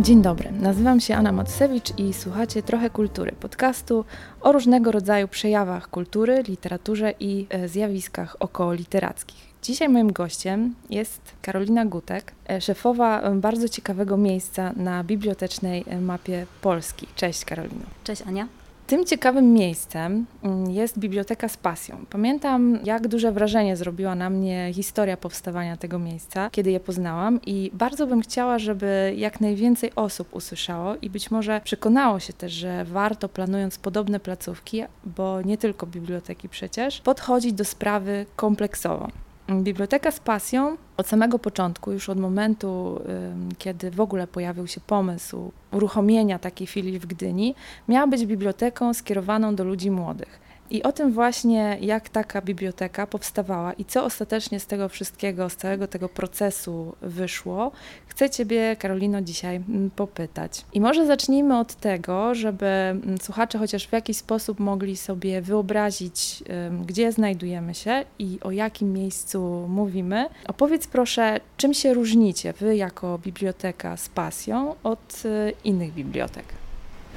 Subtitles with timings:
[0.00, 4.04] Dzień dobry, nazywam się Anna Matsewicz i słuchacie Trochę Kultury, podcastu
[4.40, 9.46] o różnego rodzaju przejawach kultury, literaturze i e, zjawiskach okołoliterackich.
[9.62, 16.46] Dzisiaj moim gościem jest Karolina Gutek, e, szefowa e, bardzo ciekawego miejsca na bibliotecznej mapie
[16.62, 17.06] Polski.
[17.14, 17.86] Cześć Karolino.
[18.04, 18.48] Cześć Ania.
[18.86, 22.04] Tym ciekawym miejscem mm, jest Biblioteka z Pasją.
[22.10, 27.70] Pamiętam, jak duże wrażenie zrobiła na mnie historia powstawania tego miejsca, kiedy je poznałam, i
[27.74, 32.84] bardzo bym chciała, żeby jak najwięcej osób usłyszało i być może przekonało się też, że
[32.84, 39.08] warto, planując podobne placówki, bo nie tylko biblioteki przecież, podchodzić do sprawy kompleksowo.
[39.48, 43.00] Biblioteka z pasją od samego początku, już od momentu,
[43.58, 47.54] kiedy w ogóle pojawił się pomysł uruchomienia takiej filii w Gdyni,
[47.88, 50.45] miała być biblioteką skierowaną do ludzi młodych.
[50.70, 55.56] I o tym właśnie, jak taka biblioteka powstawała i co ostatecznie z tego wszystkiego, z
[55.56, 57.72] całego tego procesu wyszło,
[58.06, 60.64] chcę Ciebie, Karolino, dzisiaj mm, popytać.
[60.72, 66.42] I może zacznijmy od tego, żeby mm, słuchacze chociaż w jakiś sposób mogli sobie wyobrazić,
[66.86, 70.26] gdzie znajdujemy się i o jakim miejscu mówimy.
[70.48, 76.65] Opowiedz proszę, czym się różnicie Wy jako biblioteka z pasją od y, innych bibliotek?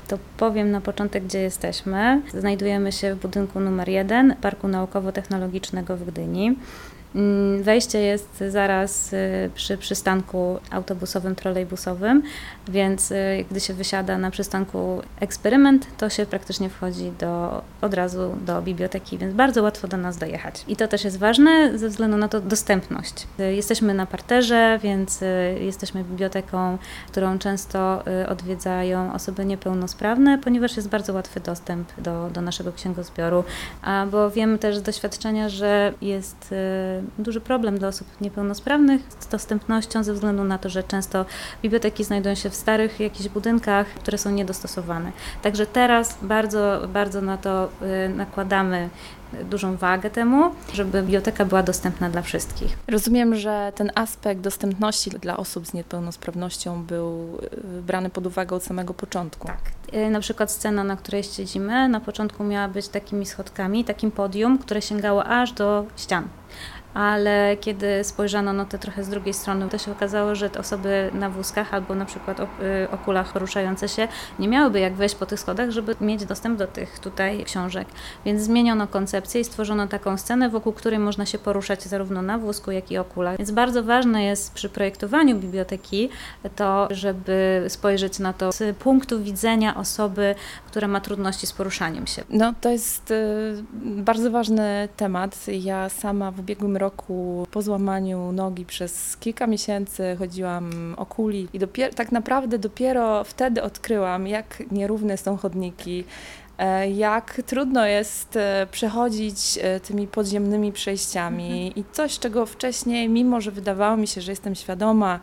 [0.09, 2.21] To powiem na początek, gdzie jesteśmy.
[2.33, 6.55] Znajdujemy się w budynku numer 1 Parku Naukowo-Technologicznego w Gdyni.
[7.15, 12.23] Mm, wejście jest zaraz y, przy przystanku autobusowym, trolejbusowym,
[12.67, 18.37] więc y, gdy się wysiada na przystanku eksperyment, to się praktycznie wchodzi do, od razu
[18.45, 20.63] do biblioteki, więc bardzo łatwo do nas dojechać.
[20.67, 23.27] I to też jest ważne ze względu na to dostępność.
[23.39, 25.19] Y, jesteśmy na parterze, więc
[25.61, 32.73] jesteśmy biblioteką, którą często odwiedzają osoby niepełnosprawne, ponieważ jest bardzo łatwy dostęp do, do naszego
[32.73, 33.43] księgozbioru,
[33.81, 36.53] a bo wiemy też z doświadczenia, że jest
[37.17, 41.25] duży problem dla osób niepełnosprawnych z dostępnością ze względu na to, że często
[41.61, 45.11] biblioteki znajdują się w starych jakichś budynkach, które są niedostosowane.
[45.41, 47.69] Także teraz bardzo, bardzo na to
[48.05, 48.89] y, nakładamy
[49.49, 52.77] dużą wagę temu, żeby biblioteka była dostępna dla wszystkich.
[52.87, 57.37] Rozumiem, że ten aspekt dostępności dla osób z niepełnosprawnością był
[57.77, 59.47] y, brany pod uwagę od samego początku.
[59.47, 59.59] Tak.
[59.93, 64.57] Y, na przykład scena, na której siedzimy, na początku miała być takimi schodkami, takim podium,
[64.57, 66.27] które sięgało aż do ścian
[66.93, 71.09] ale kiedy spojrzano na to trochę z drugiej strony, to się okazało, że te osoby
[71.13, 72.45] na wózkach albo na przykład y,
[73.05, 74.07] kulach poruszające się
[74.39, 77.87] nie miałyby jak wejść po tych schodach, żeby mieć dostęp do tych tutaj książek.
[78.25, 82.71] Więc zmieniono koncepcję i stworzono taką scenę, wokół której można się poruszać zarówno na wózku,
[82.71, 83.37] jak i o kulach.
[83.37, 86.09] Więc bardzo ważne jest przy projektowaniu biblioteki
[86.55, 90.35] to, żeby spojrzeć na to z punktu widzenia osoby,
[90.67, 92.23] która ma trudności z poruszaniem się.
[92.29, 95.45] No to jest y, bardzo ważny temat.
[95.47, 101.59] Ja sama w ubiegłym roku po złamaniu nogi przez kilka miesięcy chodziłam o kuli i
[101.59, 106.03] dopiero, tak naprawdę dopiero wtedy odkryłam, jak nierówne są chodniki,
[106.57, 111.75] e, jak trudno jest e, przechodzić e, tymi podziemnymi przejściami mhm.
[111.75, 115.19] i coś, czego wcześniej, mimo że wydawało mi się, że jestem świadoma,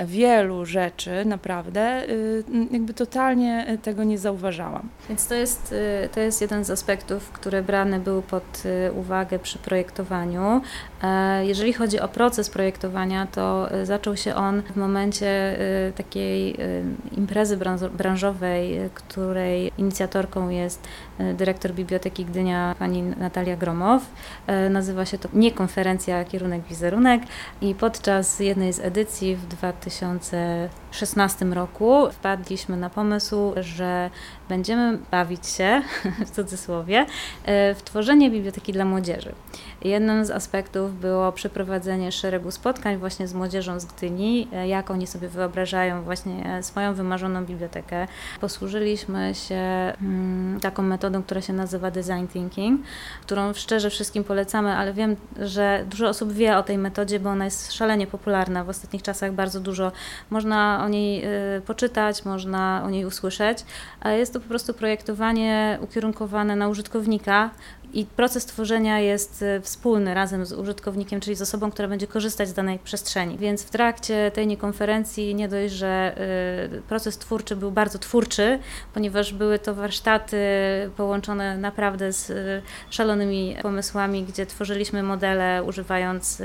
[0.00, 4.88] wielu rzeczy, naprawdę, y, jakby totalnie y, tego nie zauważałam.
[5.08, 8.62] Więc to jest, y, to jest jeden z aspektów, które brane były pod
[8.96, 10.60] uwagę przy projektowaniu.
[11.02, 15.58] E, jeżeli chodzi o proces projektowania, to zaczął się on w momencie
[15.96, 16.56] takiej
[17.16, 17.58] imprezy
[17.92, 20.88] branżowej, której inicjatorką jest
[21.34, 24.02] dyrektor Biblioteki Gdynia, pani Natalia Gromow.
[24.46, 27.22] E, nazywa się to nie konferencja Kierunek Wizerunek
[27.60, 34.10] i podczas jednej z edycji w 2000 2016 roku wpadliśmy na pomysł, że
[34.48, 35.82] będziemy bawić się,
[36.26, 37.06] w cudzysłowie,
[37.44, 39.32] e, w tworzenie biblioteki dla młodzieży.
[39.84, 45.06] Jednym z aspektów było przeprowadzenie szeregu spotkań właśnie z młodzieżą z Gdyni, e, jak oni
[45.06, 48.08] sobie wyobrażają właśnie swoją wymarzoną bibliotekę.
[48.40, 49.56] Posłużyliśmy się
[50.02, 52.80] mm, taką metodą, która się nazywa design thinking,
[53.22, 57.44] którą szczerze wszystkim polecamy, ale wiem, że dużo osób wie o tej metodzie, bo ona
[57.44, 58.64] jest szalenie popularna.
[58.64, 59.92] W ostatnich czasach bardzo dużo
[60.30, 61.28] można o niej e,
[61.66, 63.64] poczytać, można o niej usłyszeć.
[64.04, 67.50] Jest to po prostu projektowanie ukierunkowane na użytkownika,
[67.94, 72.48] i proces tworzenia jest y, wspólny razem z użytkownikiem, czyli z osobą, która będzie korzystać
[72.48, 73.38] z danej przestrzeni.
[73.38, 76.14] Więc w trakcie tej niekonferencji nie dość, że
[76.76, 78.58] y, proces twórczy był bardzo twórczy,
[78.94, 80.36] ponieważ były to warsztaty
[80.96, 86.42] połączone naprawdę z y, szalonymi pomysłami, gdzie tworzyliśmy modele używając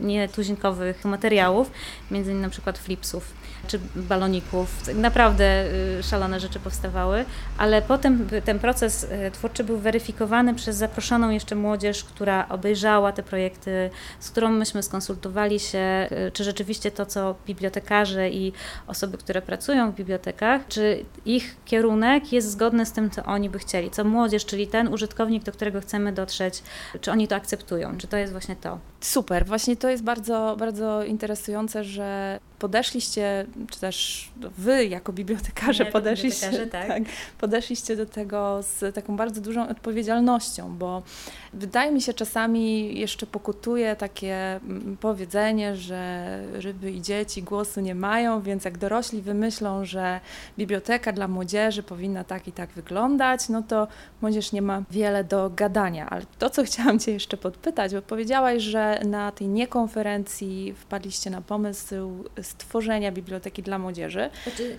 [0.00, 1.70] nietuzinkowych materiałów,
[2.10, 3.32] między innymi na przykład flipsów
[3.66, 4.94] czy baloników.
[4.94, 5.64] Naprawdę
[6.02, 7.24] szalone rzeczy powstawały,
[7.58, 13.90] ale potem ten proces twórczy był weryfikowany przez zaproszoną jeszcze młodzież, która obejrzała te projekty,
[14.20, 18.52] z którą myśmy skonsultowali się, czy rzeczywiście to, co bibliotekarze i
[18.86, 23.58] osoby, które pracują w bibliotekach, czy ich kierunek jest zgodny z tym, co oni by
[23.58, 26.62] chcieli, co młodzież, czyli ten użytkownik, do którego chcemy dotrzeć,
[27.00, 28.78] czy oni to akceptują, czy to jest właśnie to.
[29.04, 34.28] Super, właśnie to jest bardzo, bardzo interesujące, że podeszliście, czy też
[34.58, 37.04] wy jako bibliotekarze jako podeszliście, bibliotekarze, tak.
[37.04, 41.02] tak, podeszliście do tego z taką bardzo dużą odpowiedzialnością, bo
[41.52, 47.94] wydaje mi się czasami jeszcze pokutuje takie mm, powiedzenie, że ryby i dzieci głosu nie
[47.94, 50.20] mają, więc jak dorośli wymyślą, że
[50.58, 53.88] biblioteka dla młodzieży powinna tak i tak wyglądać, no to
[54.22, 56.10] młodzież nie ma wiele do gadania.
[56.10, 61.40] Ale to, co chciałam Cię jeszcze podpytać, bo powiedziałaś, że na tej niekonferencji wpadliście na
[61.40, 64.30] pomysł stworzenia biblioteki dla młodzieży.
[64.42, 64.78] Znaczy,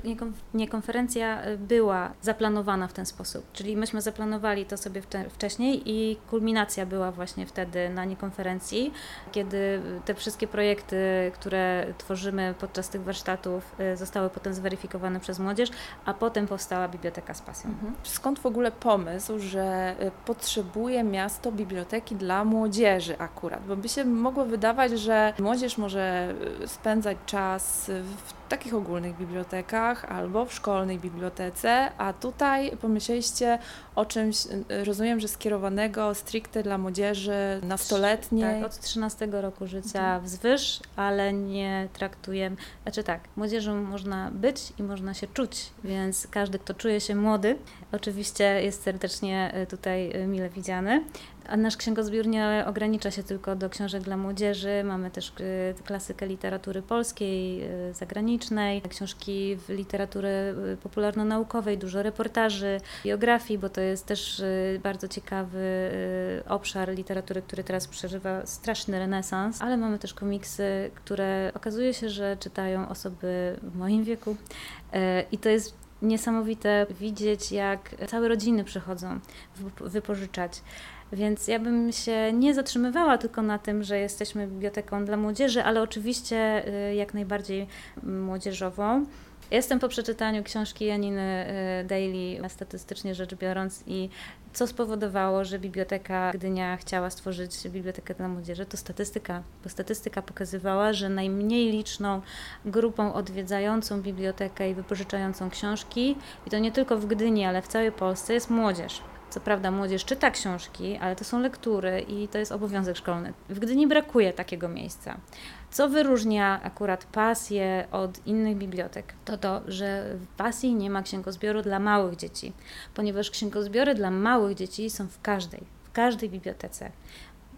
[0.54, 6.18] nie, konferencja y, była zaplanowana w ten sposób, czyli myśmy zaplanowali to sobie wcześniej i
[6.30, 8.92] kulminacja była właśnie wtedy na niekonferencji,
[9.32, 10.98] kiedy te wszystkie projekty,
[11.34, 15.70] które tworzymy podczas tych warsztatów y, zostały potem zweryfikowane przez młodzież,
[16.06, 17.70] a potem powstała Biblioteka z Pasją.
[17.70, 17.94] Mhm.
[18.04, 23.68] Skąd w ogóle pomysł, że y, potrzebuje miasto biblioteki dla młodzieży akurat?
[23.68, 26.34] Bo by się mogło wydawać, że młodzież może
[26.66, 27.92] spędzać czas
[28.28, 33.60] w takich ogólnych bibliotekach albo w szkolnej bibliotece, a tutaj pomyśleliście
[33.96, 34.38] o czymś,
[34.86, 38.62] rozumiem, że skierowanego stricte dla młodzieży nastoletniej.
[38.62, 40.24] Tak, od 13 roku życia mhm.
[40.24, 46.60] wzwyż, ale nie traktujemy, znaczy tak, młodzieżą można być i można się czuć, więc każdy,
[46.60, 47.58] kto czuje się młody,
[47.92, 51.04] oczywiście jest serdecznie e, tutaj e, mile widziany.
[51.48, 54.84] A nasz księgozbiór nie ogranicza się tylko do książek dla młodzieży.
[54.84, 57.94] Mamy też y, klasykę literatury polskiej, y,
[58.90, 60.28] książki w literatury
[60.74, 64.44] y, popularno-naukowej, dużo reportaży, biografii, bo to jest też
[64.84, 65.92] bardzo ciekawy
[66.48, 72.38] obszar literatury, który teraz przeżywa straszny renesans, ale mamy też komiksy, które okazuje się, że
[72.40, 74.36] czytają osoby w moim wieku
[75.32, 79.20] i to jest niesamowite widzieć, jak całe rodziny przychodzą
[79.80, 80.62] wypożyczać.
[81.14, 85.82] Więc ja bym się nie zatrzymywała tylko na tym, że jesteśmy biblioteką dla młodzieży, ale
[85.82, 87.68] oczywiście y, jak najbardziej
[88.04, 89.06] młodzieżową.
[89.52, 91.46] Jestem po przeczytaniu książki Janiny
[91.82, 94.10] y, Daily, statystycznie rzecz biorąc, i
[94.54, 100.94] co spowodowało, że Biblioteka Gdynia chciała stworzyć bibliotekę dla młodzieży, to statystyka, bo statystyka pokazywała,
[100.94, 102.22] że najmniej liczną
[102.66, 106.16] grupą odwiedzającą bibliotekę i wypożyczającą książki,
[106.48, 109.02] i to nie tylko w Gdyni, ale w całej Polsce, jest młodzież.
[109.36, 113.34] Co prawda młodzież czyta książki, ale to są lektury i to jest obowiązek szkolny.
[113.50, 115.18] W Gdyni brakuje takiego miejsca.
[115.72, 119.14] Co wyróżnia akurat pasję od innych bibliotek?
[119.26, 122.54] To to, że w pasji nie ma księgozbioru dla małych dzieci,
[122.94, 126.92] ponieważ księgozbiory dla małych dzieci są w każdej, w każdej bibliotece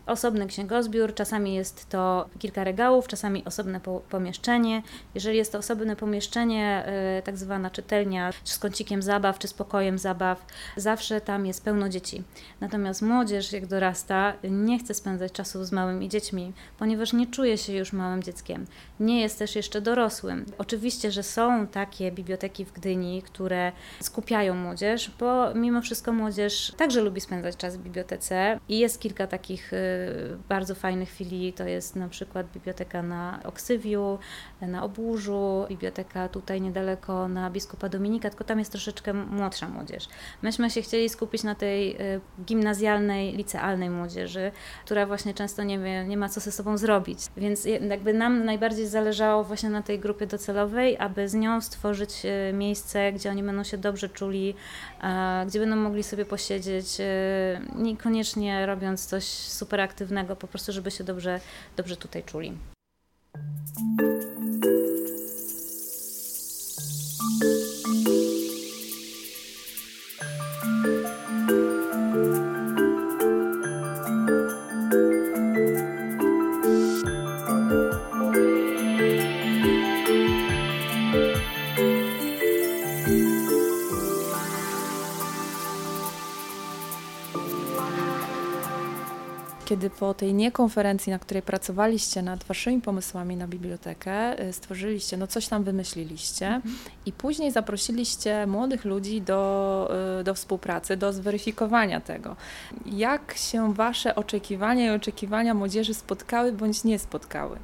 [0.07, 4.83] osobny księgozbiór, czasami jest to kilka regałów, czasami osobne po pomieszczenie.
[5.15, 6.83] Jeżeli jest to osobne pomieszczenie,
[7.15, 10.45] yy, tak zwana czytelnia, czy z kącikiem zabaw, czy z pokojem zabaw,
[10.77, 12.24] zawsze tam jest pełno dzieci.
[12.62, 17.74] Natomiast młodzież, jak dorasta, nie chce spędzać czasu z małymi dziećmi, ponieważ nie czuje się
[17.74, 18.65] już małym dzieckiem.
[19.00, 20.45] Nie jest też jeszcze dorosłym.
[20.57, 23.71] Oczywiście, że są takie biblioteki w Gdyni, które
[24.01, 29.27] skupiają młodzież, bo mimo wszystko młodzież także lubi spędzać czas w bibliotece i jest kilka
[29.27, 29.97] takich yy,
[30.50, 34.20] bardzo fajnych filii to jest na przykład biblioteka na Oksywiu,
[34.62, 40.08] na Obłużu, biblioteka tutaj niedaleko na Biskupa Dominika, tylko tam jest troszeczkę młodsza młodzież.
[40.42, 44.51] Myśmy się chcieli skupić na tej y, gimnazjalnej, licealnej młodzieży,
[44.86, 47.20] która właśnie często nie wie, nie ma co ze sobą zrobić.
[47.38, 52.54] Więc jakby nam najbardziej zależało właśnie na tej grupie docelowej, aby z nią stworzyć y,
[52.54, 54.56] miejsce, gdzie oni będą się dobrze czuli,
[55.48, 57.04] gdzie będą mogli sobie posiedzieć, y,
[57.75, 61.39] niekoniecznie robiąc coś super aktywnego, po prostu, żeby się dobrze,
[61.77, 62.58] dobrze tutaj czuli.
[89.67, 95.27] Kiedy po tej niekonferencji, na której pracowaliście nad waszymi pomysłami na bibliotekę, y, stworzyliście, no
[95.27, 96.75] coś tam wymyśliliście mhm.
[97.05, 102.36] i później zaprosiliście młodych ludzi do, y, do współpracy, do zweryfikowania tego.
[102.86, 107.57] Jak się wasze oczekiwania i oczekiwania młodzieży spotkały bądź nie spotkały?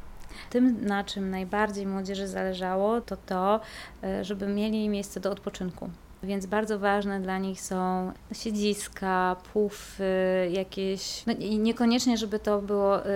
[0.50, 3.60] Tym, na czym najbardziej młodzieży zależało, to to,
[4.04, 5.90] y, żeby mieli miejsce do odpoczynku
[6.24, 13.10] więc bardzo ważne dla nich są siedziska, pufy, jakieś, no niekoniecznie, żeby to było y,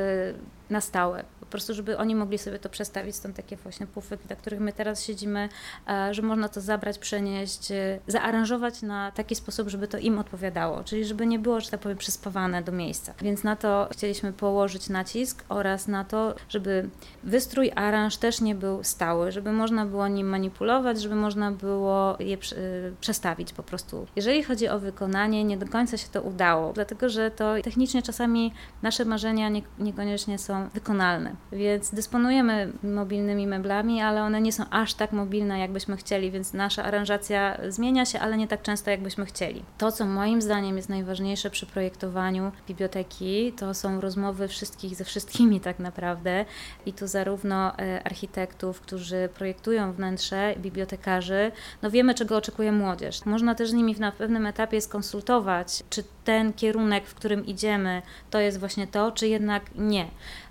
[0.70, 3.16] na stałe po prostu, żeby oni mogli sobie to przestawić.
[3.16, 5.50] Stąd takie właśnie pufy, na których my teraz siedzimy,
[5.88, 10.84] e, że można to zabrać, przenieść, e, zaaranżować na taki sposób, żeby to im odpowiadało,
[10.84, 13.13] czyli żeby nie było, że tak powiem, przyspawane do miejsca.
[13.22, 16.89] Więc na to chcieliśmy położyć nacisk oraz na to, żeby
[17.24, 22.36] wystrój, aranż też nie był stały, żeby można było nim manipulować, żeby można było je
[22.36, 22.39] e,
[23.01, 24.08] przestawić po prostu.
[24.16, 28.54] Jeżeli chodzi o wykonanie, nie do końca się to udało, dlatego że to technicznie czasami
[28.82, 31.36] nasze marzenia nie, niekoniecznie są wykonalne.
[31.51, 36.84] Więc dysponujemy mobilnymi meblami, ale one nie są aż tak mobilne, jakbyśmy chcieli, więc nasza
[36.84, 39.63] aranżacja zmienia się, ale nie tak często, jakbyśmy chcieli.
[39.77, 45.60] To, co moim zdaniem jest najważniejsze przy projektowaniu biblioteki, to są rozmowy wszystkich ze wszystkimi
[45.60, 46.46] tak naprawdę.
[46.86, 51.51] I tu zarówno e, architektów, którzy projektują wnętrze, bibliotekarzy,
[51.82, 53.25] no wiemy, czego oczekuje młodzież.
[53.25, 58.39] Można też z nimi na pewnym etapie skonsultować, czy ten kierunek, w którym idziemy, to
[58.39, 60.08] jest właśnie to, czy jednak nie.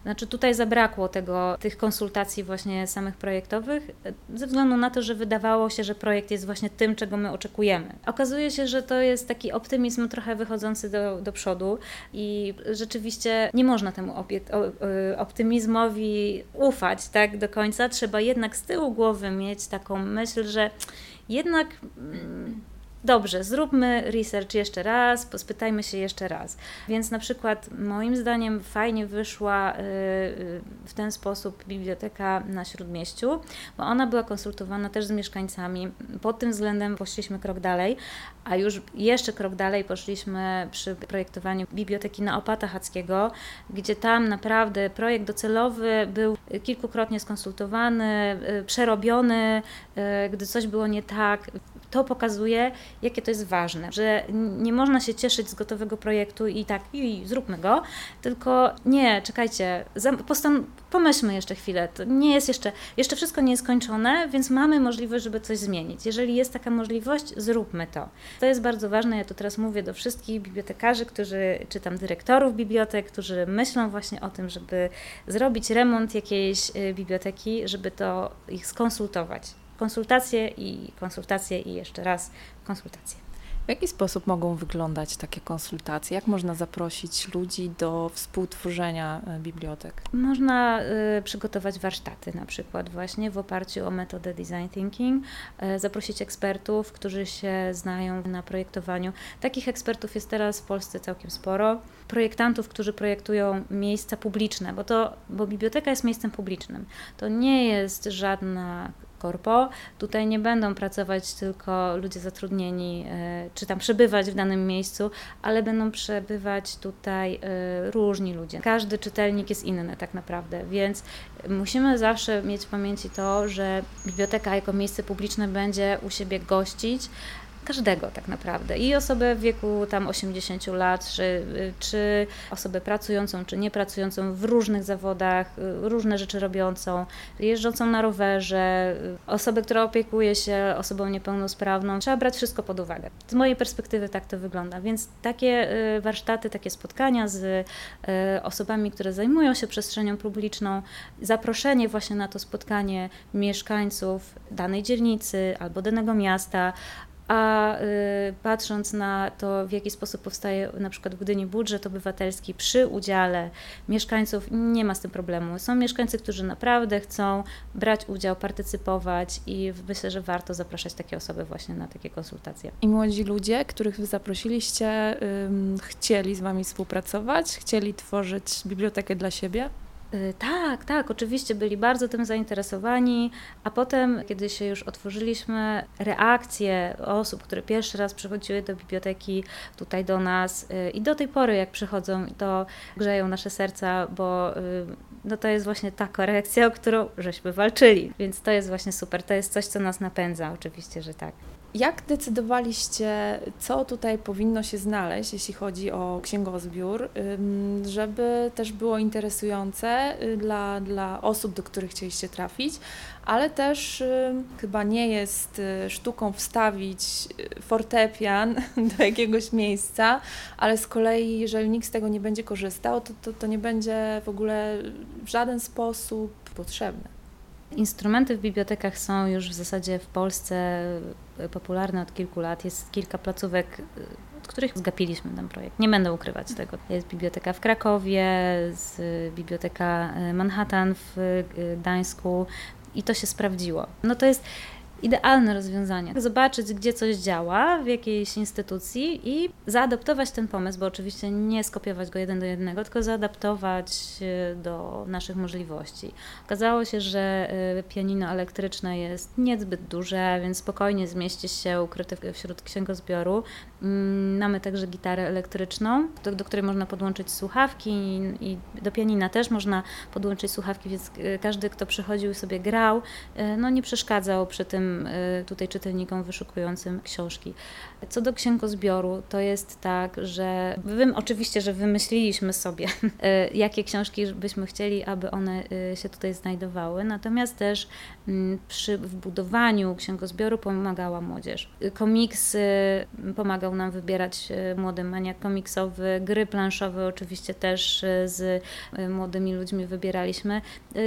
[0.07, 3.91] Znaczy tutaj zabrakło tego, tych konsultacji właśnie samych projektowych,
[4.35, 7.95] ze względu na to, że wydawało się, że projekt jest właśnie tym, czego my oczekujemy.
[8.07, 11.79] Okazuje się, że to jest taki optymizm trochę wychodzący do, do przodu
[12.13, 17.89] i rzeczywiście nie można temu y, optymizmowi ufać tak do końca.
[17.89, 20.71] Trzeba jednak z tyłu głowy mieć taką myśl, że
[21.29, 21.67] jednak...
[21.99, 22.61] Mm,
[23.07, 26.57] dobrze, zróbmy research jeszcze raz, pospytajmy się jeszcze raz.
[26.89, 33.41] Więc na przykład moim zdaniem fajnie wyszła y, y, w ten sposób biblioteka na Śródmieściu,
[33.79, 35.93] bo ona była konsultowana też z mieszkańcami.
[36.23, 37.97] Pod tym względem poszliśmy krok dalej,
[38.45, 43.31] a już jeszcze krok dalej poszliśmy przy projektowaniu biblioteki na Opata Hackiego,
[43.71, 49.63] gdzie tam naprawdę projekt docelowy był kilkukrotnie skonsultowany, y, przerobiony,
[50.31, 51.51] gdy coś było nie tak.
[51.97, 52.73] To pokazuje,
[53.03, 54.25] jakie to jest ważne, że
[54.59, 57.83] nie można się cieszyć z gotowego projektu i tak, i zróbmy go,
[58.23, 59.85] tylko nie, czekajcie,
[60.91, 65.25] pomyślmy jeszcze chwilę, to nie jest jeszcze, jeszcze wszystko nie jest skończone, więc mamy możliwość,
[65.25, 66.07] żeby coś zmienić.
[66.07, 68.09] Jeżeli jest taka możliwość, zróbmy to.
[68.41, 72.55] To jest bardzo ważne, ja to teraz mówię do wszystkich bibliotekarzy, którzy, czy tam dyrektorów
[72.55, 74.89] bibliotek, którzy myślą właśnie o tym, żeby
[75.27, 82.31] zrobić remont jakiejś y, biblioteki, żeby to ich skonsultować konsultacje i konsultacje i jeszcze raz
[82.65, 83.27] konsultacje.
[83.67, 86.15] W jaki sposób mogą wyglądać takie konsultacje?
[86.15, 90.03] Jak można zaprosić ludzi do współtworzenia e, bibliotek?
[90.13, 90.81] Można
[91.19, 95.25] y, przygotować warsztaty, na przykład właśnie w oparciu o metodę design thinking,
[95.63, 99.13] y, zaprosić ekspertów, którzy się znają na projektowaniu.
[99.41, 101.81] Takich ekspertów jest teraz w Polsce całkiem sporo.
[102.09, 106.85] Projektantów, którzy projektują miejsca publiczne, bo to, bo biblioteka jest miejscem publicznym.
[107.17, 109.69] To nie jest żadna korpo.
[109.99, 115.11] Tutaj nie będą pracować tylko ludzie zatrudnieni, e, czy tam przebywać w danym miejscu,
[115.43, 118.61] ale będą przebywać tutaj e, różni ludzie.
[118.61, 121.03] Każdy czytelnik jest inny tak naprawdę, więc
[121.49, 127.11] musimy zawsze mieć w pamięci to, że biblioteka jako miejsce publiczne będzie u siebie gościć
[127.67, 128.79] każdego tak naprawdę.
[128.79, 131.47] I osobę w wieku tam 80 lat, czy,
[131.79, 135.51] czy osobę pracującą, czy niepracującą w różnych zawodach,
[135.83, 137.07] różne rzeczy robiącą,
[137.39, 138.97] jeżdżącą na rowerze,
[139.27, 141.99] osobę, która opiekuje się osobą niepełnosprawną.
[141.99, 143.11] Trzeba brać wszystko pod uwagę.
[143.29, 144.81] Z mojej perspektywy tak to wygląda.
[144.81, 150.83] Więc takie y, warsztaty, takie spotkania z y, osobami, które zajmują się przestrzenią publiczną,
[151.23, 156.73] zaproszenie właśnie na to spotkanie mieszkańców danej dzielnicy albo danego miasta,
[157.29, 162.55] a y, patrząc na to, w jaki sposób powstaje na przykład w Gdyni budżet obywatelski
[162.55, 163.51] przy udziale
[163.89, 165.59] mieszkańców, nie ma z tym problemu.
[165.59, 171.45] Są mieszkańcy, którzy naprawdę chcą brać udział, partycypować i myślę, że warto zapraszać takie osoby
[171.45, 172.71] właśnie na takie konsultacje.
[172.83, 175.17] I młodzi ludzie, których wy zaprosiliście,
[175.83, 179.71] chcieli z wami współpracować, chcieli tworzyć bibliotekę dla siebie?
[180.15, 183.31] Y, tak, tak, oczywiście byli bardzo tym zainteresowani,
[183.65, 189.45] a potem, kiedy się już otworzyliśmy, reakcje osób, które pierwszy raz przychodziły do biblioteki
[189.77, 194.57] tutaj do nas y, i do tej pory, jak przychodzą, to grzeją nasze serca, bo
[194.57, 194.61] y,
[195.25, 198.13] no to jest właśnie taka reakcja, o którą żeśmy walczyli.
[198.19, 201.33] Więc to jest właśnie super, to jest coś, co nas napędza, oczywiście, że tak.
[201.75, 207.09] Jak decydowaliście, co tutaj powinno się znaleźć, jeśli chodzi o księgozbiór,
[207.87, 212.75] żeby też było interesujące y, dla, dla osób, do których chcieliście trafić,
[213.25, 214.03] ale też
[214.59, 217.03] chyba nie jest y, sztuką wstawić
[217.59, 218.55] y, fortepian
[218.99, 220.21] do jakiegoś miejsca,
[220.57, 224.23] ale z kolei, jeżeli nikt z tego nie będzie korzystał, to, to, to nie będzie
[224.25, 224.79] w ogóle
[225.25, 227.09] w żaden sposób potrzebne.
[227.77, 230.83] Instrumenty w bibliotekach są już w zasadzie w Polsce
[231.51, 232.65] popularny od kilku lat.
[232.65, 233.83] Jest kilka placówek,
[234.39, 235.79] od których zgapiliśmy ten projekt.
[235.79, 236.79] Nie będę ukrywać tego.
[236.91, 238.27] Jest biblioteka w Krakowie,
[238.73, 239.01] z
[239.35, 241.45] biblioteka Manhattan w
[241.81, 242.47] Gdańsku
[242.95, 243.87] i to się sprawdziło.
[244.03, 244.45] No to jest
[245.03, 246.13] idealne rozwiązanie.
[246.17, 252.11] Zobaczyć, gdzie coś działa w jakiejś instytucji i zaadaptować ten pomysł, bo oczywiście nie skopiować
[252.11, 253.93] go jeden do jednego, tylko zaadaptować
[254.63, 256.13] do naszych możliwości.
[256.47, 262.63] Okazało się, że y, pianino elektryczne jest niezbyt duże, więc spokojnie zmieści się ukryte wśród
[262.63, 263.43] księgozbioru.
[263.83, 267.91] Mm, mamy także gitarę elektryczną, do, do której można podłączyć słuchawki
[268.41, 269.83] i do pianina też można
[270.15, 273.03] podłączyć słuchawki, więc y, każdy, kto przychodził i sobie grał,
[273.59, 274.86] no nie przeszkadzał przy tym
[275.41, 277.55] Y, tutaj czytelnikom wyszukującym książki.
[278.09, 283.09] Co do księgozbioru, to jest tak, że wy, oczywiście, że wymyśliliśmy sobie, y,
[283.55, 285.63] jakie książki byśmy chcieli, aby one
[285.93, 287.89] y, się tutaj znajdowały, natomiast też
[288.29, 291.71] mm, przy wbudowaniu księgozbioru pomagała młodzież.
[291.95, 292.57] Komiks
[293.37, 298.63] pomagał nam wybierać młody maniak komiksowy, gry planszowe oczywiście też z
[299.09, 300.61] młodymi ludźmi wybieraliśmy.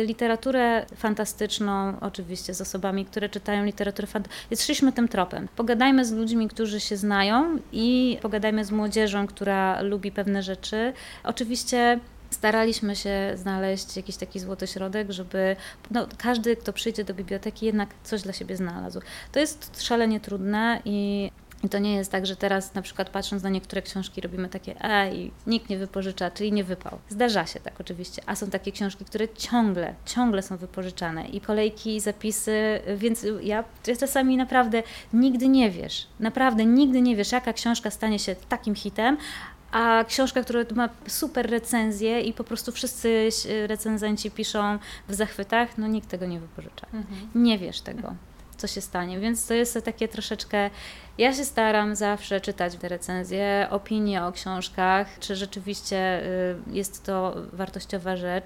[0.05, 4.91] Literaturę fantastyczną oczywiście z osobami, które czytają literaturę fantastyczną.
[4.91, 5.47] Tym tropem.
[5.55, 10.93] Pogadajmy z ludźmi, którzy się znają i pogadajmy z młodzieżą, która lubi pewne rzeczy.
[11.23, 11.99] Oczywiście
[12.29, 15.55] staraliśmy się znaleźć jakiś taki złoty środek, żeby
[15.91, 18.99] no, każdy, kto przyjdzie do biblioteki, jednak coś dla siebie znalazł.
[19.31, 21.31] To jest szalenie trudne i
[21.63, 24.83] i to nie jest tak, że teraz na przykład patrząc na niektóre książki robimy takie,
[24.83, 26.99] ej, nikt nie wypożycza, czyli nie wypał.
[27.09, 31.95] Zdarza się tak oczywiście, a są takie książki, które ciągle, ciągle są wypożyczane i kolejki,
[31.95, 37.53] i zapisy, więc ja, ja czasami naprawdę nigdy nie wiesz, naprawdę nigdy nie wiesz, jaka
[37.53, 39.17] książka stanie się takim hitem,
[39.71, 43.29] a książka, która ma super recenzję i po prostu wszyscy
[43.67, 46.87] recenzenci piszą w zachwytach, no nikt tego nie wypożycza.
[46.93, 47.29] Mhm.
[47.35, 48.15] Nie wiesz tego
[48.59, 49.19] co się stanie.
[49.19, 50.69] Więc to jest takie troszeczkę.
[51.17, 57.35] Ja się staram zawsze czytać te recenzje, opinie o książkach, czy rzeczywiście y, jest to
[57.53, 58.45] wartościowa rzecz.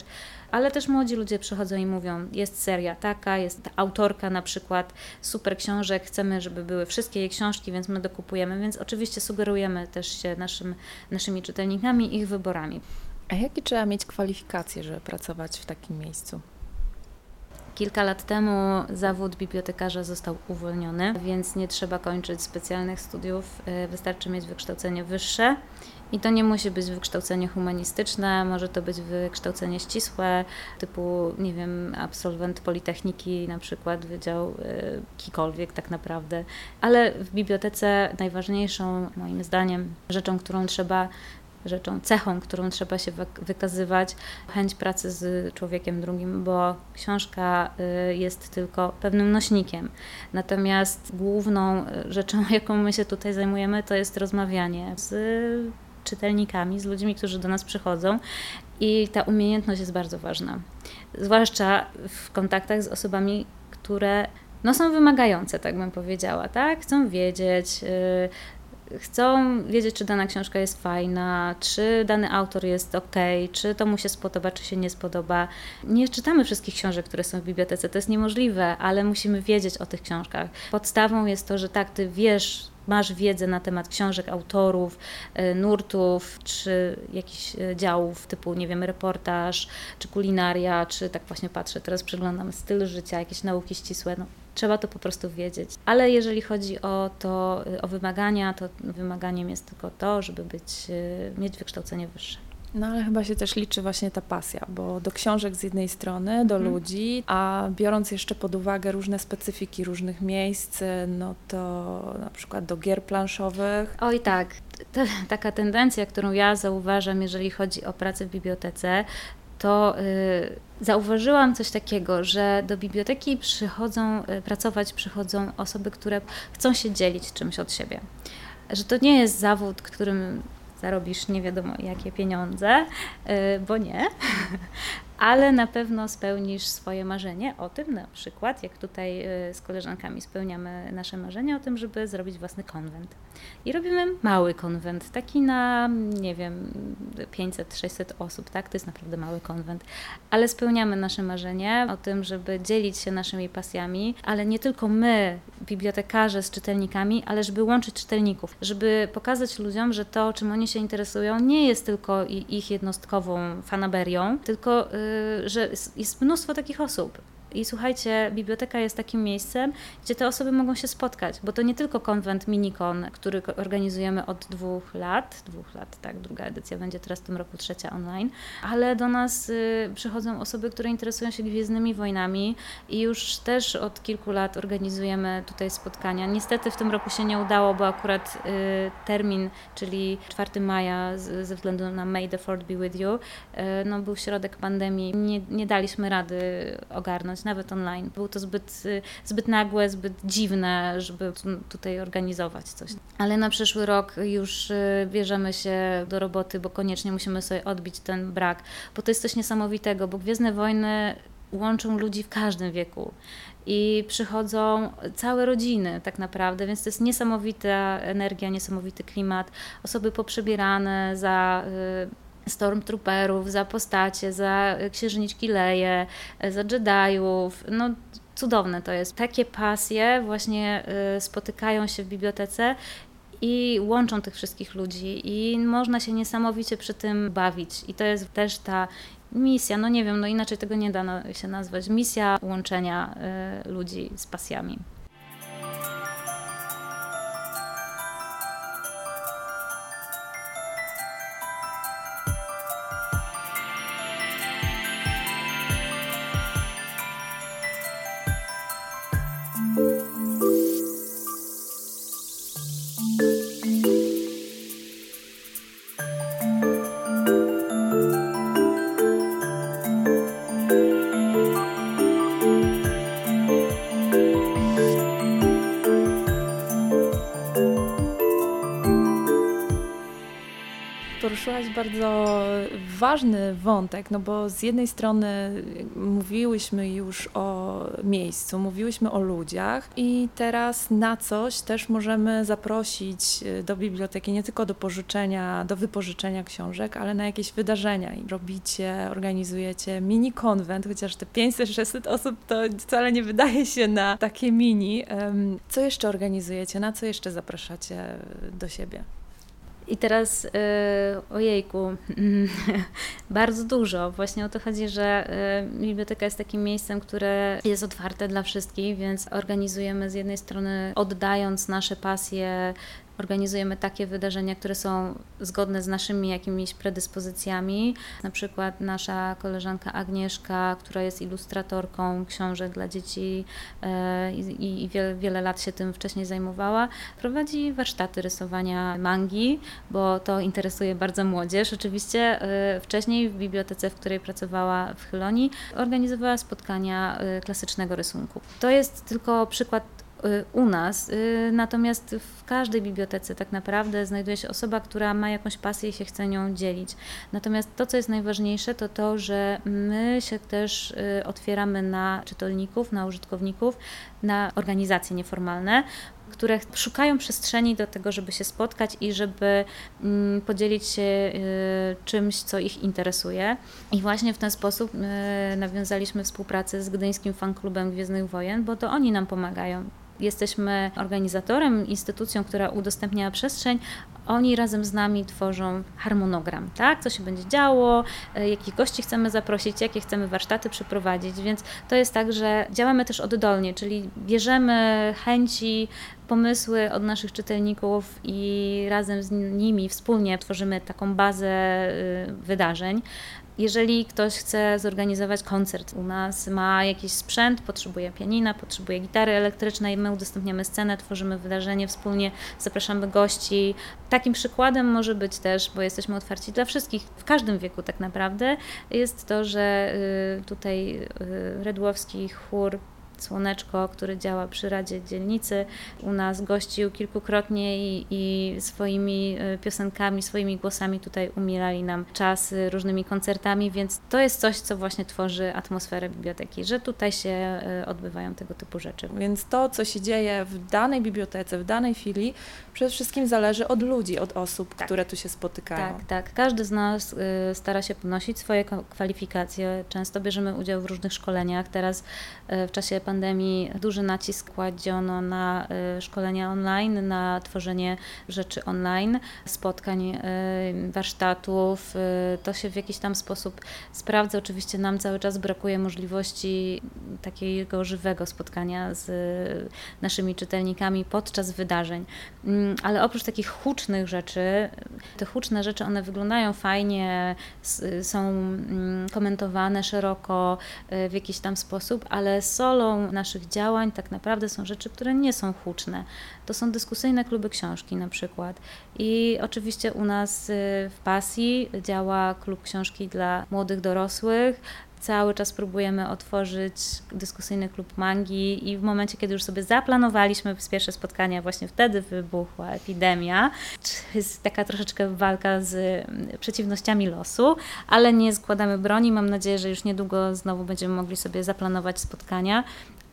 [0.52, 5.58] Ale też młodzi ludzie przychodzą i mówią: jest seria taka, jest autorka na przykład super
[5.58, 8.60] książek, chcemy, żeby były wszystkie jej książki, więc my dokupujemy.
[8.60, 10.76] Więc oczywiście sugerujemy też się naszym,
[11.12, 12.82] naszymi czytelnikami, ich wyborami.
[13.30, 16.42] A jakie trzeba mieć kwalifikacje, żeby pracować w takim miejscu?
[17.76, 24.30] Kilka lat temu zawód bibliotekarza został uwolniony, więc nie trzeba kończyć specjalnych studiów, y, wystarczy
[24.30, 25.56] mieć wykształcenie wyższe.
[26.12, 30.46] I to nie musi być wykształcenie humanistyczne, może to być wykształcenie ścisłe,
[30.80, 36.46] typu, nie wiem, absolwent Politechniki, na przykład Wydział y, jakikolwiek tak naprawdę.
[36.82, 41.10] Ale w bibliotece najważniejszą, moim zdaniem, rzeczą, którą trzeba
[41.65, 44.15] rzeczą, cechą, którą trzeba się wykazywać,
[44.47, 47.69] chęć pracy z człowiekiem drugim, bo książka
[48.10, 49.89] y, jest tylko pewnym nośnikiem.
[50.34, 55.13] Natomiast główną y, rzeczą, jaką my się tutaj zajmujemy, to jest rozmawianie z
[56.04, 58.19] czytelnikami, z ludźmi, którzy do nas przychodzą.
[58.80, 60.60] I ta umiejętność jest bardzo ważna.
[61.17, 64.28] Zwłaszcza w kontaktach z osobami, które
[64.63, 66.82] no, są wymagające, tak bym powiedziała, tak?
[66.82, 67.89] Chcą wiedzieć, yy,
[69.00, 73.16] chcą wiedzieć, czy dana książka jest fajna, czy dany autor jest ok,
[73.52, 75.48] czy to mu się spodoba, czy się nie spodoba.
[75.84, 79.86] Nie czytamy wszystkich książek, które są w bibliotece, to jest niemożliwe, ale musimy wiedzieć o
[79.86, 80.50] tych książkach.
[80.72, 85.00] Podstawą jest to, że tak, ty wiesz, masz wiedzę na temat książek, autorów,
[85.34, 89.68] e, nurtów, czy jakichś e, działów typu, nie wiem, reportaż,
[90.00, 94.78] czy kulinaria, czy tak właśnie patrzę, teraz przeglądam styl życia, jakieś nauki ścisłe, no, trzeba
[94.78, 95.70] to po prostu wiedzieć.
[95.86, 101.39] Ale jeżeli chodzi o to, o wymagania, to wymaganiem jest tylko to, żeby być, e,
[101.42, 102.38] mieć wykształcenie wyższe.
[102.74, 106.46] No ale chyba się też liczy właśnie ta pasja, bo do książek z jednej strony,
[106.46, 106.74] do mhm.
[106.74, 112.78] ludzi, a biorąc jeszcze pod uwagę różne specyfiki różnych miejsc, no to na przykład do
[112.78, 113.98] gier planszowych.
[114.02, 114.56] Oj tak,
[115.28, 119.06] taka tendencja, którą ja zauważam, jeżeli chodzi o pracę w bibliotece,
[119.63, 126.21] to y, zauważyłam coś takiego, że do biblioteki przychodzą, y, pracować przychodzą osoby, które
[126.54, 127.99] chcą się dzielić czymś od siebie.
[128.69, 130.43] Że to nie jest zawód, którym
[130.82, 134.06] zarobisz nie wiadomo jakie pieniądze, y, bo nie,
[135.24, 140.22] ale na pewno spełnisz swoje marzenie o tym, na przykład, jak tutaj y, z koleżankami
[140.22, 143.16] spełniamy nasze marzenie o tym, żeby zrobić własny konwent.
[143.66, 145.90] I robimy mały konwent, taki na,
[146.22, 146.72] nie wiem,
[147.38, 148.70] 500-600 osób, tak?
[148.70, 149.84] To jest naprawdę mały konwent,
[150.30, 155.40] ale spełniamy nasze marzenie o tym, żeby dzielić się naszymi pasjami, ale nie tylko my,
[155.62, 160.80] bibliotekarze z czytelnikami, ale żeby łączyć czytelników, żeby pokazać ludziom, że to, czym oni się
[160.80, 165.12] interesują, nie jest tylko ich jednostkową fanaberią, tylko y,
[165.45, 167.17] że jest mnóstwo takich osób.
[167.54, 171.76] I słuchajcie, biblioteka jest takim miejscem, gdzie te osoby mogą się spotkać, bo to nie
[171.76, 177.20] tylko konwent Minikon, który organizujemy od dwóch lat, dwóch lat, tak, druga edycja będzie teraz
[177.20, 178.30] w tym roku trzecia online,
[178.63, 182.56] ale do nas y, przychodzą osoby, które interesują się Gwiezdnymi Wojnami
[182.89, 186.26] i już też od kilku lat organizujemy tutaj spotkania.
[186.26, 191.56] Niestety w tym roku się nie udało, bo akurat y, termin, czyli 4 maja ze
[191.56, 193.20] względu na May the Fort be with you, y,
[193.86, 196.42] no był środek pandemii, nie, nie daliśmy rady
[196.89, 198.10] ogarnąć, nawet online.
[198.16, 201.34] Było to zbyt, y, zbyt nagłe, zbyt dziwne, żeby
[201.70, 202.92] tutaj organizować coś.
[203.18, 208.00] Ale na przyszły rok już y, bierzemy się do roboty, bo koniecznie musimy sobie odbić
[208.00, 208.64] ten brak,
[208.96, 211.16] bo to jest coś niesamowitego, bo Gwiezdne Wojny
[211.52, 213.14] łączą ludzi w każdym wieku
[213.66, 219.52] i przychodzą całe rodziny tak naprawdę, więc to jest niesamowita energia, niesamowity klimat.
[219.84, 226.06] Osoby poprzebierane za y, stormtrooperów, za postacie, za księżniczki Leje,
[226.50, 227.64] za Jediów.
[227.72, 227.90] No,
[228.36, 229.16] cudowne to jest.
[229.16, 230.84] Takie pasje właśnie
[231.18, 232.76] y, spotykają się w bibliotece
[233.42, 237.70] i łączą tych wszystkich ludzi i można się niesamowicie przy tym bawić.
[237.88, 238.88] I to jest też ta
[239.32, 243.16] misja, no nie wiem, no inaczej tego nie da się nazwać, misja łączenia
[243.66, 244.80] ludzi z pasjami.
[281.84, 282.43] Bardzo
[283.00, 285.63] ważny wątek, no bo z jednej strony
[285.96, 293.63] mówiłyśmy już o miejscu, mówiłyśmy o ludziach i teraz na coś też możemy zaprosić y,
[293.63, 299.08] do biblioteki, nie tylko do pożyczenia, do wypożyczenia książek, ale na jakieś wydarzenia i robicie,
[299.12, 305.04] organizujecie mini konwent, chociaż te 500-600 osób to wcale nie wydaje się na takie mini.
[305.69, 308.15] Co jeszcze organizujecie, na co jeszcze zapraszacie
[308.52, 309.04] do siebie?
[309.94, 310.52] I teraz, yy,
[311.30, 311.96] ojejku,
[313.30, 314.12] bardzo dużo.
[314.12, 315.30] Właśnie o to chodzi, że
[315.72, 320.92] yy, biblioteka jest takim miejscem, które jest otwarte dla wszystkich, więc organizujemy z jednej strony,
[320.96, 322.74] oddając nasze pasje
[323.17, 327.95] organizujemy takie wydarzenia, które są zgodne z naszymi jakimiś predyspozycjami.
[328.23, 333.45] Na przykład nasza koleżanka Agnieszka, która jest ilustratorką książek dla dzieci
[333.82, 336.88] e, i, wiele, wiele lat się tym wcześniej zajmowała,
[337.21, 339.60] prowadzi warsztaty rysowania mangi,
[339.91, 341.73] bo to interesuje bardzo młodzież.
[341.73, 348.41] Oczywiście e, wcześniej w bibliotece, w której pracowała w Chylonii, organizowała spotkania e, klasycznego rysunku.
[348.60, 349.84] To jest tylko przykład
[350.54, 355.58] u nas, y, natomiast w każdej bibliotece tak naprawdę znajduje się osoba, która ma jakąś
[355.58, 356.96] pasję i się chce nią dzielić.
[357.34, 362.92] Natomiast to, co jest najważniejsze, to to, że my się też y, otwieramy na czytelników,
[362.92, 363.78] na użytkowników,
[364.24, 365.84] na organizacje nieformalne,
[366.32, 369.66] które szukają przestrzeni do tego, żeby się spotkać i żeby
[370.04, 371.32] mm, podzielić się
[372.06, 373.58] czymś, co ich interesuje.
[373.92, 374.92] I właśnie w ten sposób
[375.58, 379.84] nawiązaliśmy współpracę z Gdyńskim Fanklubem Gwiezdnych Wojen, bo to oni nam pomagają
[380.24, 383.80] jesteśmy organizatorem, instytucją, która udostępnia przestrzeń,
[384.28, 387.04] oni razem z nami tworzą harmonogram, tak?
[387.04, 388.04] Co się będzie działo,
[388.36, 393.06] e, jakich gości chcemy zaprosić, jakie chcemy warsztaty przeprowadzić, więc to jest tak, że działamy
[393.06, 395.88] też oddolnie, czyli bierzemy chęci,
[396.34, 403.02] pomysły od naszych czytelników i razem z nimi wspólnie tworzymy taką bazę y, wydarzeń.
[403.58, 409.98] Jeżeli ktoś chce zorganizować koncert u nas, ma jakiś sprzęt, potrzebuje pianina, potrzebuje gitary elektrycznej,
[409.98, 413.76] my udostępniamy scenę, tworzymy wydarzenie wspólnie, zapraszamy gości.
[414.10, 418.58] Takim przykładem może być też, bo jesteśmy otwarci dla wszystkich, w każdym wieku tak naprawdę,
[418.91, 419.93] jest to, że
[420.39, 422.80] y, tutaj y, Redłowski chór
[423.24, 425.66] Słoneczko, który działa przy Radzie Dzielnicy,
[426.02, 432.54] u nas gościł kilkukrotnie i, i swoimi e, piosenkami, swoimi głosami tutaj umierali nam czas
[432.70, 437.86] różnymi koncertami, więc to jest coś, co właśnie tworzy atmosferę biblioteki, że tutaj się e,
[437.88, 439.10] odbywają tego typu rzeczy.
[439.18, 442.34] Więc to, co się dzieje w danej bibliotece, w danej filii,
[442.74, 444.88] przede wszystkim zależy od ludzi, od osób, tak.
[444.88, 445.98] które tu się spotykają.
[445.98, 446.34] Tak, tak.
[446.34, 447.16] Każdy z nas
[447.54, 449.84] stara się podnosić swoje kwalifikacje.
[449.90, 451.68] Często bierzemy udział w różnych szkoleniach.
[451.68, 452.04] Teraz
[452.48, 457.97] w czasie pandemii pandemii duży nacisk kładziono na y, szkolenia online, na tworzenie
[458.30, 461.95] rzeczy online, spotkań, y, warsztatów.
[461.95, 464.38] Y, to się w jakiś tam sposób sprawdza.
[464.38, 466.82] Oczywiście nam cały czas brakuje możliwości
[467.21, 469.12] takiego żywego spotkania z
[470.02, 472.06] naszymi czytelnikami podczas wydarzeń.
[472.45, 474.69] Mm, ale oprócz takich hucznych rzeczy,
[475.17, 477.36] te huczne rzeczy, one wyglądają fajnie,
[478.02, 480.58] są mm, komentowane szeroko
[481.10, 485.54] w jakiś tam sposób, ale solą naszych działań tak naprawdę są rzeczy, które nie są
[485.54, 486.04] huczne.
[486.46, 488.60] To są dyskusyjne kluby książki na przykład.
[489.00, 490.54] I oczywiście u nas y,
[490.89, 494.62] w Pasji działa klub książki dla młodych dorosłych,
[495.04, 496.76] cały czas próbujemy otworzyć
[497.12, 502.70] dyskusyjny klub mangi i w momencie, kiedy już sobie zaplanowaliśmy pierwsze spotkania, właśnie wtedy wybuchła
[502.70, 503.52] epidemia.
[504.16, 505.76] Jest taka troszeczkę walka z
[506.10, 507.56] mm, przeciwnościami losu,
[507.88, 509.12] ale nie składamy broni.
[509.12, 512.63] Mam nadzieję, że już niedługo znowu będziemy mogli sobie zaplanować spotkania.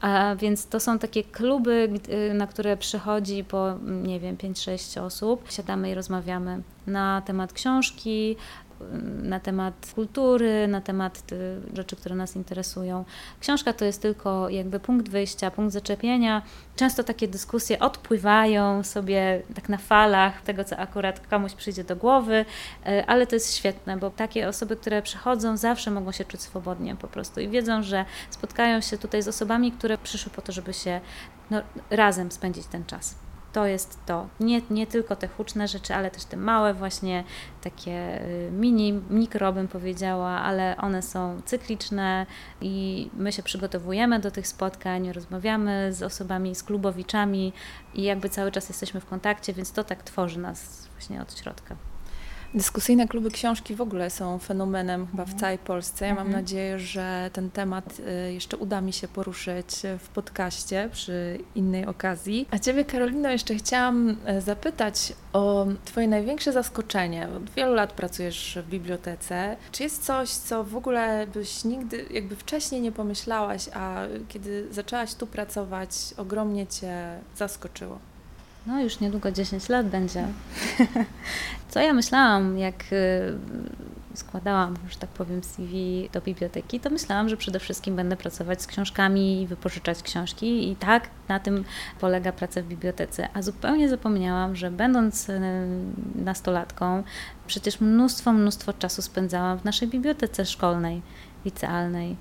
[0.00, 1.88] A więc to są takie kluby,
[2.35, 5.53] na które przychodzi po, nie wiem, 5-6 osób.
[5.53, 8.37] Siadamy i rozmawiamy na temat książki,
[9.23, 13.05] na temat kultury, na temat y, rzeczy, które nas interesują.
[13.40, 16.43] Książka to jest tylko jakby punkt wyjścia, punkt zaczepienia.
[16.77, 22.45] Często takie dyskusje odpływają sobie tak na falach tego, co akurat komuś przyjdzie do głowy,
[22.87, 26.97] y, ale to jest świetne, bo takie osoby, które przychodzą, zawsze mogą się czuć swobodnie
[26.97, 30.73] po prostu i wiedzą, że spotkają się tutaj z osobami, które przyszły po to, żeby
[30.73, 31.01] się
[31.51, 34.26] no, razem spędzić ten czas to jest to.
[34.40, 37.24] Nie, nie tylko te huczne rzeczy, ale też te małe właśnie,
[37.60, 42.26] takie y, mini, mikro bym powiedziała, ale one są cykliczne
[42.60, 47.52] i my się przygotowujemy do tych spotkań, rozmawiamy z osobami, z klubowiczami
[47.94, 51.89] i jakby cały czas jesteśmy w kontakcie, więc to tak tworzy nas właśnie od środka.
[52.54, 55.38] Dyskusyjne kluby książki w ogóle są fenomenem chyba w mhm.
[55.38, 56.06] całej Polsce.
[56.06, 56.42] Ja mam mhm.
[56.42, 59.66] nadzieję, że ten temat y, jeszcze uda mi się poruszyć
[59.98, 62.48] w podcaście przy innej okazji.
[62.50, 67.28] A Ciebie, Karolino, jeszcze chciałam y, zapytać o Twoje największe zaskoczenie.
[67.36, 69.56] Od wielu lat pracujesz w bibliotece.
[69.72, 75.14] Czy jest coś, co w ogóle byś nigdy jakby wcześniej nie pomyślałaś, a kiedy zaczęłaś
[75.14, 78.10] tu pracować, ogromnie Cię zaskoczyło?
[78.66, 80.27] No już niedługo 10 lat będzie.
[81.70, 83.38] Co ja myślałam, jak y,
[84.14, 88.66] składałam, że tak powiem, CV do biblioteki, to myślałam, że przede wszystkim będę pracować z
[88.66, 91.64] książkami i wypożyczać książki i tak na tym
[92.01, 93.29] polega praca w bibliotece.
[93.35, 95.40] A zupełnie zapomniałam, że będąc y,
[96.14, 97.03] nastolatką,
[97.46, 101.03] przecież mnóstwo, mnóstwo czasu spędzałam w naszej bibliotece szkolnej,
[101.44, 102.16] licealnej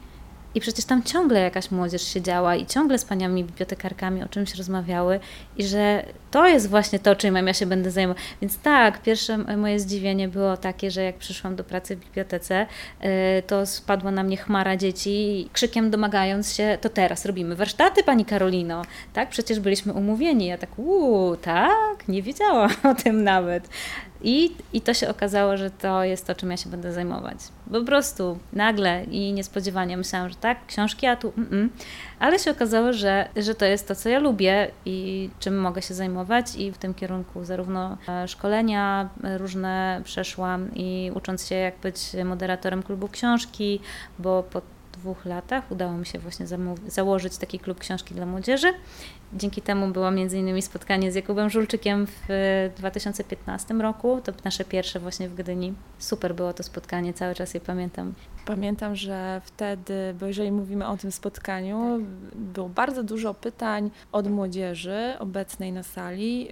[0.55, 5.19] i przecież tam ciągle jakaś młodzież siedziała i ciągle z paniami bibliotekarkami o czymś rozmawiały
[5.57, 8.23] i że to jest właśnie to, czym ja się będę zajmować.
[8.41, 12.65] Więc tak, pierwsze moje zdziwienie było takie, że jak przyszłam do pracy w bibliotece,
[13.03, 13.07] y,
[13.47, 18.81] to spadła na mnie chmara dzieci krzykiem domagając się, to teraz robimy warsztaty, pani Karolino.
[19.13, 20.45] Tak, przecież byliśmy umówieni.
[20.45, 23.69] Ja tak, uuu, tak, nie wiedziałam o tym nawet.
[24.21, 27.37] I, I to się okazało, że to jest to, czym ja się będę zajmować.
[27.71, 31.69] Po prostu nagle i niespodziewanie myślałam, że tak, książki, a tu mm, mm.
[32.19, 35.93] ale się okazało, że, że to jest to, co ja lubię i czym mogę się
[35.93, 41.97] zajmować i w tym kierunku zarówno e, szkolenia różne przeszłam i ucząc się jak być
[42.25, 43.79] moderatorem klubu książki,
[44.19, 44.61] bo po
[44.99, 46.45] dwóch latach udało mi się właśnie
[46.87, 48.73] założyć taki klub książki dla młodzieży
[49.33, 54.21] Dzięki temu było między innymi spotkanie z Jakubem Żulczykiem w 2015 roku.
[54.23, 55.73] To nasze pierwsze właśnie w Gdyni.
[55.99, 58.13] Super było to spotkanie, cały czas je pamiętam.
[58.49, 62.37] Pamiętam, że wtedy, bo jeżeli mówimy o tym spotkaniu, tak.
[62.37, 66.49] było bardzo dużo pytań od młodzieży obecnej na sali,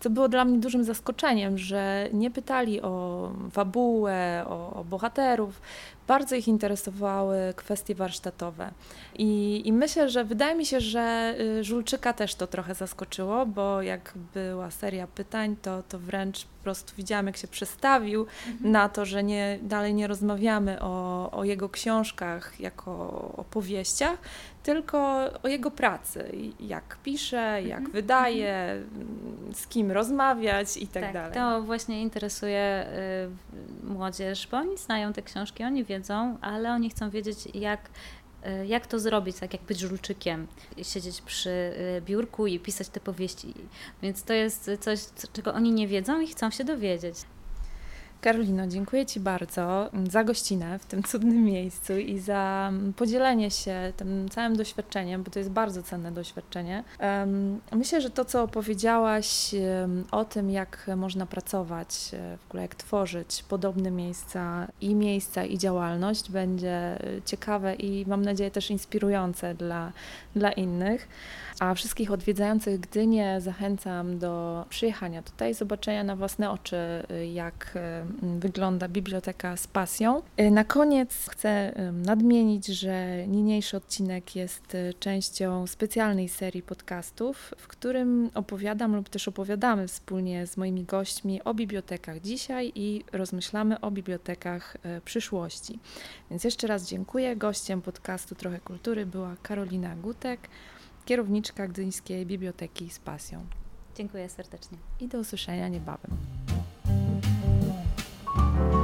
[0.00, 5.60] co było dla mnie dużym zaskoczeniem, że nie pytali o fabułę, o, o bohaterów,
[6.06, 8.70] bardzo ich interesowały kwestie warsztatowe.
[9.18, 13.82] I, I, myślę, że wydaje mi się, że y, Żulczyka też to trochę zaskoczyło, bo
[13.82, 18.72] jak była seria pytań, to, to wręcz prostu widziałam, jak się przestawił mhm.
[18.72, 22.92] na to, że nie, dalej nie rozmawiamy o, o jego książkach jako
[23.36, 24.18] opowieściach,
[24.62, 27.92] tylko o jego pracy, jak pisze, jak mhm.
[27.92, 29.54] wydaje, mhm.
[29.54, 31.34] z kim rozmawiać i tak, tak dalej.
[31.34, 32.86] To właśnie interesuje
[33.84, 37.80] y, młodzież, bo oni znają te książki, oni wiedzą, ale oni chcą wiedzieć, jak
[38.66, 40.46] jak to zrobić, tak jak być żulczykiem,
[40.82, 43.54] siedzieć przy y, biurku i pisać te powieści.
[44.02, 44.98] Więc to jest coś,
[45.32, 47.16] czego oni nie wiedzą i chcą się dowiedzieć.
[48.22, 54.28] Karolino, dziękuję Ci bardzo za gościnę w tym cudnym miejscu i za podzielenie się tym
[54.28, 56.84] całym doświadczeniem, bo to jest bardzo cenne doświadczenie.
[57.72, 59.54] Myślę, że to, co opowiedziałaś
[60.10, 65.58] o tym, jak można pracować, e, w ogóle jak tworzyć podobne miejsca i miejsca i
[65.58, 69.92] działalność, będzie e, ciekawe i mam nadzieję też inspirujące dla,
[70.36, 71.08] dla innych.
[71.60, 76.76] A wszystkich odwiedzających Gdynię zachęcam do przyjechania tutaj, zobaczenia na własne oczy,
[77.32, 77.78] jak
[78.22, 80.22] wygląda biblioteka z pasją.
[80.40, 87.68] Y, na koniec chcę nadmienić, że niniejszy odcinek jest y, częścią specjalnej serii podcastów, w
[87.68, 93.90] którym opowiadam lub też opowiadamy wspólnie z moimi gośćmi o bibliotekach dzisiaj i rozmyślamy o
[93.90, 95.78] bibliotekach y, przyszłości.
[96.30, 97.36] Więc jeszcze raz dziękuję.
[97.36, 100.40] Gościem podcastu Trochę Kultury była Karolina Gutek,
[101.04, 103.46] kierowniczka Gdyńskiej Biblioteki z Pasją.
[103.96, 104.78] Dziękuję serdecznie.
[105.00, 106.10] I do usłyszenia niebawem.
[108.34, 108.81] Thank you.